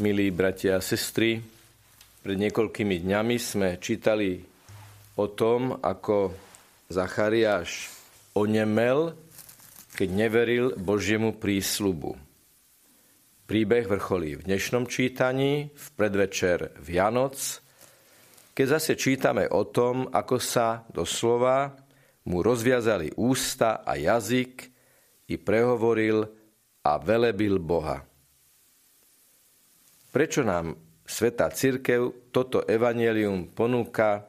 Milí 0.00 0.32
bratia 0.32 0.80
a 0.80 0.84
sestry, 0.84 1.44
pred 2.24 2.40
niekoľkými 2.40 3.04
dňami 3.04 3.36
sme 3.36 3.76
čítali 3.76 4.40
o 5.20 5.28
tom, 5.28 5.76
ako 5.76 6.32
Zachariáš 6.88 7.92
onemel, 8.32 9.12
keď 9.92 10.08
neveril 10.08 10.72
Božiemu 10.80 11.36
prísľubu. 11.36 12.16
Príbeh 13.44 13.84
vrcholí 13.84 14.40
v 14.40 14.48
dnešnom 14.48 14.88
čítaní, 14.88 15.68
v 15.68 15.86
predvečer 15.92 16.80
Vianoc, 16.80 17.60
keď 18.56 18.80
zase 18.80 18.96
čítame 18.96 19.52
o 19.52 19.68
tom, 19.68 20.08
ako 20.08 20.40
sa 20.40 20.80
doslova 20.88 21.76
mu 22.24 22.40
rozviazali 22.40 23.20
ústa 23.20 23.84
a 23.84 24.00
jazyk 24.00 24.64
i 25.28 25.36
prehovoril 25.36 26.24
a 26.88 26.96
velebil 26.96 27.60
Boha. 27.60 28.09
Prečo 30.10 30.42
nám 30.42 30.74
Svetá 31.06 31.54
Církev 31.54 32.34
toto 32.34 32.66
evanelium 32.66 33.46
ponúka 33.46 34.26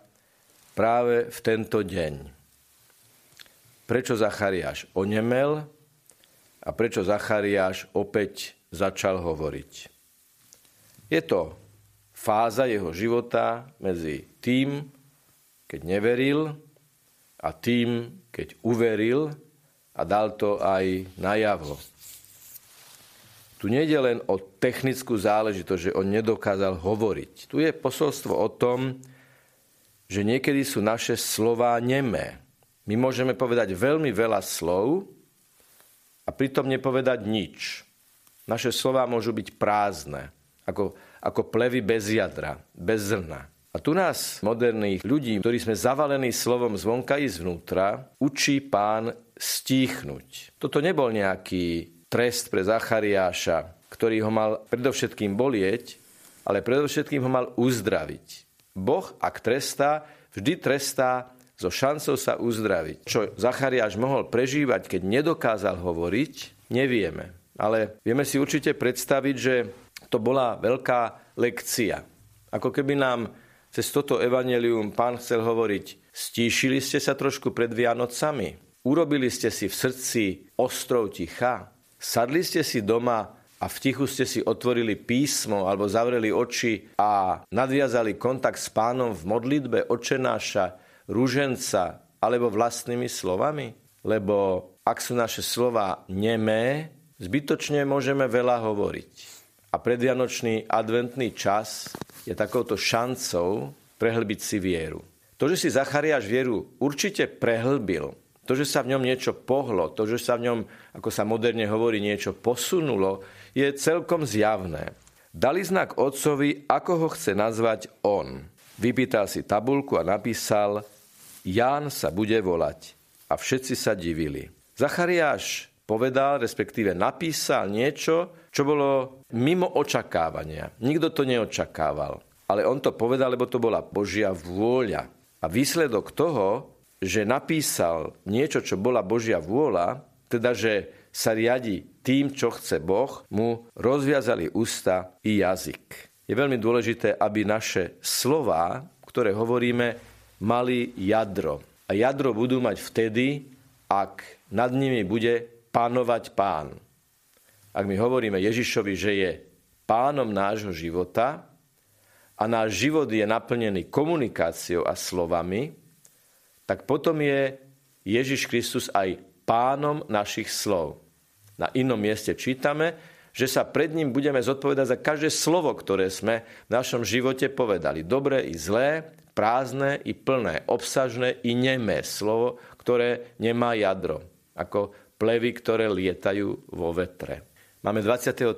práve 0.78 1.26
v 1.34 1.40
tento 1.42 1.82
deň? 1.82 2.22
Prečo 3.90 4.14
Zachariáš 4.14 4.86
onemel 4.94 5.66
a 6.62 6.70
prečo 6.70 7.02
Zachariáš 7.02 7.90
opäť 7.98 8.54
začal 8.70 9.26
hovoriť? 9.26 9.90
Je 11.10 11.22
to 11.26 11.58
fáza 12.14 12.70
jeho 12.70 12.94
života 12.94 13.66
medzi 13.82 14.30
tým, 14.38 14.86
keď 15.66 15.82
neveril 15.82 16.54
a 17.42 17.50
tým, 17.58 18.22
keď 18.30 18.54
uveril 18.62 19.34
a 19.98 20.02
dal 20.06 20.38
to 20.38 20.62
aj 20.62 21.10
najavo. 21.18 21.74
Tu 23.62 23.70
nejde 23.70 23.94
len 24.02 24.18
o 24.26 24.42
technickú 24.42 25.14
záležitosť, 25.14 25.94
že 25.94 25.94
on 25.94 26.10
nedokázal 26.10 26.82
hovoriť. 26.82 27.46
Tu 27.46 27.62
je 27.62 27.70
posolstvo 27.70 28.34
o 28.34 28.50
tom, 28.50 28.98
že 30.10 30.26
niekedy 30.26 30.66
sú 30.66 30.82
naše 30.82 31.14
slová 31.14 31.78
nemé. 31.78 32.42
My 32.90 32.98
môžeme 32.98 33.38
povedať 33.38 33.78
veľmi 33.78 34.10
veľa 34.10 34.42
slov 34.42 35.06
a 36.26 36.34
pritom 36.34 36.66
nepovedať 36.66 37.22
nič. 37.30 37.86
Naše 38.50 38.74
slová 38.74 39.06
môžu 39.06 39.30
byť 39.30 39.54
prázdne, 39.62 40.34
ako, 40.66 40.98
ako 41.22 41.42
plevy 41.54 41.86
bez 41.86 42.10
jadra, 42.10 42.58
bez 42.74 43.14
zrna. 43.14 43.46
A 43.46 43.78
tu 43.78 43.94
nás, 43.94 44.42
moderných 44.42 45.06
ľudí, 45.06 45.38
ktorí 45.38 45.62
sme 45.62 45.78
zavalení 45.78 46.34
slovom 46.34 46.74
zvonka 46.74 47.22
i 47.22 47.30
zvnútra, 47.30 48.10
učí 48.18 48.58
pán 48.58 49.14
stíchnuť. 49.38 50.58
Toto 50.58 50.82
nebol 50.82 51.14
nejaký 51.14 52.01
trest 52.12 52.52
pre 52.52 52.68
Zachariáša, 52.68 53.72
ktorý 53.88 54.28
ho 54.28 54.32
mal 54.32 54.52
predovšetkým 54.68 55.40
bolieť, 55.40 55.96
ale 56.44 56.60
predovšetkým 56.60 57.24
ho 57.24 57.32
mal 57.32 57.46
uzdraviť. 57.56 58.28
Boh, 58.76 59.08
ak 59.24 59.40
trestá, 59.40 60.04
vždy 60.36 60.60
trestá 60.60 61.32
so 61.56 61.72
šancou 61.72 62.20
sa 62.20 62.36
uzdraviť. 62.36 62.98
Čo 63.08 63.32
Zachariáš 63.40 63.96
mohol 63.96 64.28
prežívať, 64.28 64.92
keď 64.92 65.02
nedokázal 65.08 65.80
hovoriť, 65.80 66.68
nevieme. 66.74 67.32
Ale 67.56 68.02
vieme 68.02 68.26
si 68.26 68.42
určite 68.42 68.74
predstaviť, 68.74 69.36
že 69.38 69.56
to 70.12 70.18
bola 70.18 70.58
veľká 70.58 71.36
lekcia. 71.40 72.04
Ako 72.52 72.74
keby 72.74 73.00
nám 73.00 73.32
cez 73.72 73.88
toto 73.94 74.20
evanelium 74.20 74.92
pán 74.92 75.16
chcel 75.16 75.40
hovoriť, 75.46 76.12
stíšili 76.12 76.84
ste 76.84 77.00
sa 77.00 77.16
trošku 77.16 77.56
pred 77.56 77.72
Vianocami, 77.72 78.60
urobili 78.84 79.32
ste 79.32 79.48
si 79.48 79.72
v 79.72 79.78
srdci 79.78 80.24
ostrov 80.60 81.16
ticha, 81.16 81.71
Sadli 82.02 82.42
ste 82.42 82.66
si 82.66 82.82
doma 82.82 83.30
a 83.62 83.70
v 83.70 83.78
tichu 83.78 84.10
ste 84.10 84.26
si 84.26 84.42
otvorili 84.42 84.98
písmo 84.98 85.70
alebo 85.70 85.86
zavreli 85.86 86.34
oči 86.34 86.98
a 86.98 87.38
nadviazali 87.54 88.18
kontakt 88.18 88.58
s 88.58 88.74
pánom 88.74 89.14
v 89.14 89.22
modlitbe 89.30 89.86
očenáša, 89.86 90.82
rúženca 91.14 92.02
alebo 92.18 92.50
vlastnými 92.50 93.06
slovami? 93.06 93.78
Lebo 94.02 94.66
ak 94.82 94.98
sú 94.98 95.14
naše 95.14 95.46
slova 95.46 96.02
nemé, 96.10 96.90
zbytočne 97.22 97.86
môžeme 97.86 98.26
veľa 98.26 98.66
hovoriť. 98.66 99.14
A 99.70 99.78
predvianočný 99.78 100.66
adventný 100.66 101.38
čas 101.38 101.94
je 102.26 102.34
takouto 102.34 102.74
šancou 102.74 103.78
prehlbiť 104.02 104.40
si 104.42 104.58
vieru. 104.58 105.06
To, 105.38 105.46
že 105.46 105.58
si 105.58 105.70
Zachariáš 105.70 106.26
vieru 106.26 106.66
určite 106.82 107.30
prehlbil, 107.30 108.18
to, 108.46 108.58
že 108.58 108.66
sa 108.66 108.82
v 108.82 108.98
ňom 108.98 109.06
niečo 109.06 109.38
pohlo, 109.38 109.94
to, 109.94 110.10
že 110.10 110.18
sa 110.18 110.36
v 110.38 110.50
ňom, 110.50 110.60
ako 110.98 111.10
sa 111.14 111.24
moderne 111.24 111.70
hovorí, 111.70 112.02
niečo 112.02 112.34
posunulo, 112.34 113.22
je 113.54 113.70
celkom 113.78 114.26
zjavné. 114.26 114.98
Dali 115.32 115.64
znak 115.64 115.96
otcovi, 115.96 116.68
ako 116.68 116.92
ho 117.06 117.08
chce 117.14 117.32
nazvať 117.38 117.88
on. 118.04 118.44
Vypýtal 118.82 119.30
si 119.30 119.46
tabulku 119.46 119.96
a 119.96 120.04
napísal, 120.04 120.84
Ján 121.42 121.90
sa 121.90 122.14
bude 122.14 122.38
volať. 122.38 122.94
A 123.32 123.40
všetci 123.40 123.74
sa 123.74 123.96
divili. 123.96 124.46
Zachariáš 124.76 125.72
povedal, 125.88 126.44
respektíve 126.44 126.92
napísal 126.92 127.72
niečo, 127.72 128.48
čo 128.52 128.62
bolo 128.68 129.22
mimo 129.34 129.66
očakávania. 129.80 130.76
Nikto 130.84 131.16
to 131.16 131.24
neočakával. 131.24 132.20
Ale 132.52 132.68
on 132.68 132.84
to 132.84 132.92
povedal, 132.92 133.32
lebo 133.32 133.48
to 133.48 133.58
bola 133.64 133.80
Božia 133.80 134.36
vôľa. 134.36 135.08
A 135.42 135.46
výsledok 135.48 136.12
toho 136.12 136.68
že 137.02 137.26
napísal 137.26 138.14
niečo, 138.30 138.62
čo 138.62 138.78
bola 138.78 139.02
Božia 139.02 139.42
vôľa, 139.42 140.06
teda 140.30 140.54
že 140.54 140.94
sa 141.10 141.34
riadi 141.34 141.84
tým, 142.06 142.32
čo 142.32 142.54
chce 142.54 142.80
Boh, 142.80 143.26
mu 143.34 143.68
rozviazali 143.76 144.54
ústa 144.54 145.18
i 145.26 145.42
jazyk. 145.42 146.14
Je 146.30 146.38
veľmi 146.38 146.56
dôležité, 146.62 147.18
aby 147.20 147.44
naše 147.44 148.00
slová, 148.00 148.86
ktoré 149.04 149.36
hovoríme, 149.36 150.00
mali 150.46 150.96
jadro. 150.96 151.60
A 151.90 151.98
jadro 151.98 152.32
budú 152.32 152.64
mať 152.64 152.80
vtedy, 152.80 153.52
ak 153.92 154.48
nad 154.56 154.72
nimi 154.72 155.04
bude 155.04 155.44
pánovať 155.76 156.32
pán. 156.32 156.72
Ak 157.76 157.84
my 157.84 157.96
hovoríme 158.00 158.40
Ježišovi, 158.40 158.94
že 158.96 159.12
je 159.12 159.32
pánom 159.84 160.32
nášho 160.32 160.72
života 160.72 161.44
a 162.40 162.44
náš 162.48 162.80
život 162.88 163.12
je 163.12 163.28
naplnený 163.28 163.92
komunikáciou 163.92 164.88
a 164.88 164.96
slovami, 164.96 165.81
tak 166.66 166.90
potom 166.90 167.20
je 167.22 167.58
Ježiš 168.06 168.50
Kristus 168.50 168.88
aj 168.94 169.22
pánom 169.46 170.06
našich 170.08 170.50
slov. 170.50 171.02
Na 171.60 171.70
inom 171.78 172.00
mieste 172.00 172.34
čítame, 172.34 172.98
že 173.32 173.48
sa 173.48 173.64
pred 173.64 173.94
ním 173.96 174.12
budeme 174.12 174.44
zodpovedať 174.44 174.86
za 174.88 174.98
každé 175.00 175.30
slovo, 175.32 175.72
ktoré 175.72 176.12
sme 176.12 176.44
v 176.68 176.72
našom 176.72 177.06
živote 177.08 177.48
povedali. 177.48 178.04
Dobré 178.04 178.44
i 178.50 178.56
zlé, 178.60 179.16
prázdne 179.32 180.00
i 180.04 180.12
plné, 180.12 180.68
obsažné 180.68 181.40
i 181.48 181.56
nemé 181.56 182.04
slovo, 182.04 182.60
ktoré 182.76 183.38
nemá 183.40 183.78
jadro, 183.78 184.26
ako 184.58 184.92
plevy, 185.16 185.56
ktoré 185.56 185.88
lietajú 185.88 186.74
vo 186.76 186.90
vetre. 186.92 187.48
Máme 187.82 188.06
23. 188.06 188.54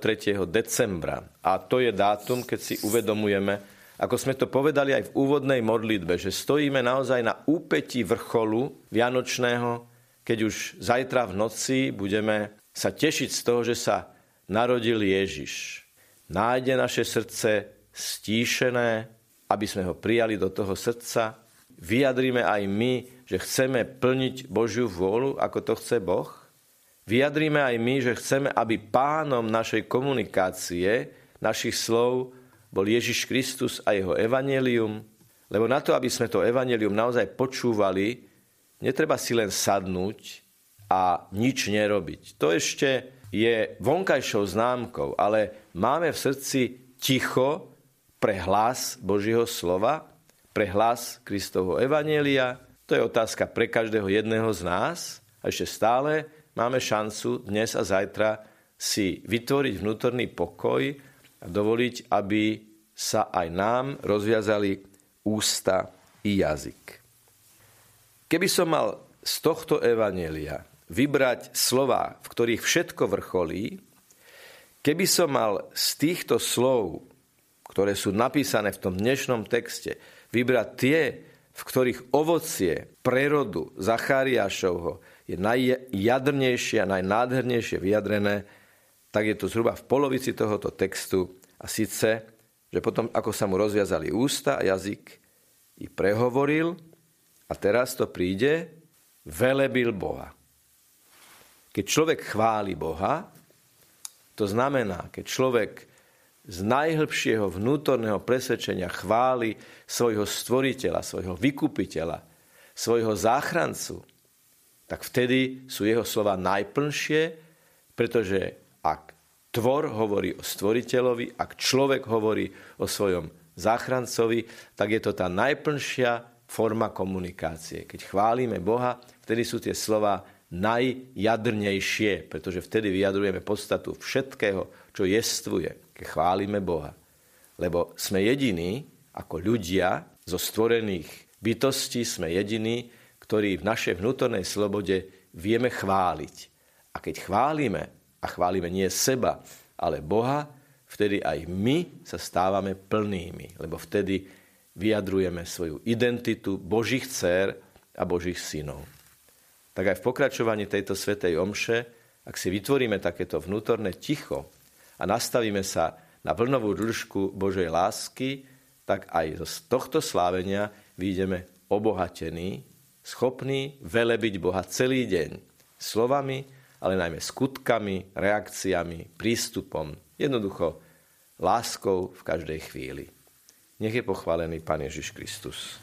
decembra 0.48 1.24
a 1.40 1.56
to 1.56 1.80
je 1.80 1.96
dátum, 1.96 2.44
keď 2.44 2.60
si 2.60 2.76
uvedomujeme, 2.84 3.73
ako 4.02 4.16
sme 4.18 4.34
to 4.34 4.50
povedali 4.50 4.94
aj 4.98 5.10
v 5.10 5.16
úvodnej 5.16 5.62
modlitbe, 5.62 6.18
že 6.18 6.34
stojíme 6.34 6.82
naozaj 6.82 7.22
na 7.22 7.46
úpeti 7.46 8.02
vrcholu 8.02 8.90
Vianočného, 8.90 9.86
keď 10.26 10.38
už 10.50 10.56
zajtra 10.82 11.30
v 11.30 11.38
noci 11.38 11.80
budeme 11.94 12.58
sa 12.74 12.90
tešiť 12.90 13.30
z 13.30 13.42
toho, 13.46 13.62
že 13.62 13.76
sa 13.78 14.10
narodil 14.50 14.98
Ježiš. 15.04 15.86
Nájde 16.34 16.74
naše 16.74 17.06
srdce 17.06 17.70
stíšené, 17.94 19.06
aby 19.54 19.66
sme 19.70 19.86
ho 19.86 19.94
prijali 19.94 20.42
do 20.42 20.50
toho 20.50 20.74
srdca. 20.74 21.38
Vyjadríme 21.78 22.42
aj 22.42 22.62
my, 22.66 22.94
že 23.30 23.38
chceme 23.38 23.86
plniť 23.86 24.50
Božiu 24.50 24.90
vôľu, 24.90 25.38
ako 25.38 25.60
to 25.62 25.74
chce 25.78 26.02
Boh. 26.02 26.32
Vyjadríme 27.06 27.60
aj 27.60 27.76
my, 27.78 27.96
že 28.02 28.18
chceme, 28.18 28.50
aby 28.50 28.80
pánom 28.80 29.46
našej 29.46 29.86
komunikácie, 29.86 31.12
našich 31.44 31.76
slov, 31.76 32.32
bol 32.74 32.90
Ježiš 32.90 33.30
Kristus 33.30 33.78
a 33.86 33.94
jeho 33.94 34.18
evanelium, 34.18 35.06
lebo 35.54 35.70
na 35.70 35.78
to, 35.78 35.94
aby 35.94 36.10
sme 36.10 36.26
to 36.26 36.42
evanelium 36.42 36.98
naozaj 36.98 37.38
počúvali, 37.38 38.26
netreba 38.82 39.14
si 39.22 39.38
len 39.38 39.54
sadnúť 39.54 40.42
a 40.90 41.30
nič 41.30 41.70
nerobiť. 41.70 42.42
To 42.42 42.50
ešte 42.50 43.22
je 43.30 43.78
vonkajšou 43.78 44.50
známkou, 44.50 45.14
ale 45.22 45.70
máme 45.78 46.10
v 46.10 46.18
srdci 46.18 46.62
ticho 46.98 47.70
pre 48.18 48.42
hlas 48.42 48.98
Božieho 48.98 49.46
slova, 49.46 50.10
pre 50.50 50.66
hlas 50.74 51.22
Kristovho 51.22 51.78
evanielia. 51.78 52.58
To 52.90 52.98
je 52.98 53.06
otázka 53.06 53.46
pre 53.54 53.70
každého 53.70 54.10
jedného 54.10 54.50
z 54.50 54.62
nás. 54.66 55.22
A 55.46 55.54
ešte 55.54 55.70
stále 55.70 56.26
máme 56.58 56.82
šancu 56.82 57.46
dnes 57.46 57.78
a 57.78 57.86
zajtra 57.86 58.42
si 58.78 59.22
vytvoriť 59.26 59.74
vnútorný 59.82 60.30
pokoj, 60.30 60.94
a 61.44 61.46
dovoliť, 61.52 62.08
aby 62.08 62.44
sa 62.94 63.34
aj 63.34 63.48
nám 63.50 63.86
rozviazali 64.06 64.78
ústa 65.26 65.90
i 66.24 66.40
jazyk. 66.40 67.02
Keby 68.30 68.48
som 68.48 68.70
mal 68.70 69.02
z 69.22 69.34
tohto 69.42 69.82
evanelia 69.82 70.62
vybrať 70.94 71.58
slova, 71.58 72.22
v 72.22 72.28
ktorých 72.30 72.62
všetko 72.62 73.04
vrcholí, 73.10 73.66
Keby 74.84 75.08
som 75.08 75.32
mal 75.32 75.72
z 75.72 75.96
týchto 75.96 76.36
slov, 76.44 77.08
ktoré 77.72 77.96
sú 77.96 78.12
napísané 78.12 78.76
v 78.76 78.82
tom 78.84 79.00
dnešnom 79.00 79.48
texte, 79.48 79.96
vybrať 80.36 80.70
tie, 80.76 81.00
v 81.56 81.62
ktorých 81.64 82.12
ovocie 82.12 82.92
prerodu 83.00 83.72
Zachariášovho 83.80 85.00
je 85.24 85.40
najjadrnejšie 85.40 86.84
a 86.84 86.92
najnádhernejšie 87.00 87.80
vyjadrené, 87.80 88.44
tak 89.08 89.24
je 89.32 89.40
to 89.40 89.48
zhruba 89.48 89.72
v 89.72 89.88
polovici 89.88 90.36
tohoto 90.36 90.76
textu 90.76 91.40
a 91.64 91.72
síce, 91.72 92.28
že 92.74 92.82
potom, 92.82 93.06
ako 93.14 93.30
sa 93.30 93.46
mu 93.46 93.62
rozviazali 93.62 94.10
ústa 94.10 94.58
a 94.58 94.66
jazyk, 94.66 95.22
i 95.78 95.86
prehovoril 95.90 96.74
a 97.50 97.54
teraz 97.54 97.94
to 97.94 98.10
príde, 98.10 98.70
velebil 99.30 99.94
Boha. 99.94 100.34
Keď 101.74 101.86
človek 101.86 102.20
chváli 102.22 102.78
Boha, 102.78 103.30
to 104.34 104.46
znamená, 104.46 105.10
keď 105.14 105.26
človek 105.26 105.72
z 106.44 106.60
najhlbšieho 106.66 107.48
vnútorného 107.48 108.20
presvedčenia 108.22 108.90
chváli 108.92 109.56
svojho 109.88 110.26
stvoriteľa, 110.28 111.02
svojho 111.02 111.34
vykupiteľa, 111.38 112.20
svojho 112.74 113.14
záchrancu, 113.14 114.02
tak 114.90 115.06
vtedy 115.08 115.70
sú 115.72 115.88
jeho 115.88 116.04
slova 116.04 116.36
najplnšie, 116.36 117.22
pretože 117.96 118.42
ak 118.84 119.13
tvor 119.54 119.94
hovorí 119.94 120.34
o 120.34 120.42
stvoriteľovi, 120.42 121.38
ak 121.38 121.62
človek 121.62 122.10
hovorí 122.10 122.50
o 122.82 122.90
svojom 122.90 123.30
záchrancovi, 123.54 124.50
tak 124.74 124.98
je 124.98 125.02
to 125.06 125.14
tá 125.14 125.30
najplnšia 125.30 126.26
forma 126.50 126.90
komunikácie. 126.90 127.86
Keď 127.86 128.10
chválime 128.10 128.58
Boha, 128.58 128.98
vtedy 128.98 129.46
sú 129.46 129.62
tie 129.62 129.78
slova 129.78 130.26
najjadrnejšie, 130.54 132.30
pretože 132.30 132.62
vtedy 132.66 132.94
vyjadrujeme 132.94 133.42
podstatu 133.42 133.98
všetkého, 133.98 134.94
čo 134.94 135.06
jestvuje, 135.06 135.94
keď 135.94 136.06
chválime 136.10 136.62
Boha. 136.62 136.94
Lebo 137.58 137.94
sme 137.98 138.26
jediní, 138.26 138.86
ako 139.14 139.38
ľudia 139.38 140.02
zo 140.26 140.38
stvorených 140.42 141.38
bytostí, 141.42 142.02
sme 142.06 142.34
jediní, 142.34 142.90
ktorí 143.22 143.62
v 143.62 143.66
našej 143.66 144.02
vnútornej 144.02 144.46
slobode 144.46 145.30
vieme 145.38 145.70
chváliť. 145.74 146.36
A 146.94 147.02
keď 147.02 147.16
chválime, 147.26 148.03
a 148.24 148.26
chválime 148.32 148.72
nie 148.72 148.88
seba, 148.88 149.44
ale 149.76 150.00
Boha, 150.00 150.48
vtedy 150.88 151.20
aj 151.20 151.44
my 151.52 152.08
sa 152.08 152.16
stávame 152.16 152.80
plnými, 152.80 153.60
lebo 153.60 153.76
vtedy 153.76 154.24
vyjadrujeme 154.80 155.44
svoju 155.44 155.84
identitu 155.84 156.56
Božích 156.56 157.04
dcer 157.04 157.52
a 157.94 158.04
Božích 158.08 158.40
synov. 158.40 158.88
Tak 159.76 159.92
aj 159.92 159.98
v 160.00 160.06
pokračovaní 160.06 160.66
tejto 160.72 160.96
svetej 160.96 161.36
omše, 161.36 161.78
ak 162.24 162.40
si 162.40 162.48
vytvoríme 162.48 163.04
takéto 163.04 163.44
vnútorné 163.44 163.92
ticho 164.00 164.48
a 164.96 165.04
nastavíme 165.04 165.60
sa 165.66 166.00
na 166.24 166.32
vlnovú 166.32 166.72
dĺžku 166.72 167.36
Božej 167.36 167.68
lásky, 167.68 168.48
tak 168.88 169.12
aj 169.12 169.44
z 169.44 169.56
tohto 169.68 170.00
slávenia 170.00 170.72
vyjdeme 170.96 171.68
obohatení, 171.68 172.64
schopní 173.04 173.76
velebiť 173.84 174.34
Boha 174.40 174.64
celý 174.64 175.04
deň 175.10 175.42
slovami, 175.76 176.48
ale 176.84 177.00
najmä 177.00 177.24
skutkami, 177.24 178.12
reakciami, 178.12 179.16
prístupom, 179.16 179.96
jednoducho 180.20 180.84
láskou 181.40 182.12
v 182.12 182.22
každej 182.24 182.60
chvíli. 182.60 183.08
Nech 183.80 183.96
je 183.96 184.04
pochválený 184.04 184.60
Pán 184.60 184.84
Ježiš 184.84 185.16
Kristus. 185.16 185.80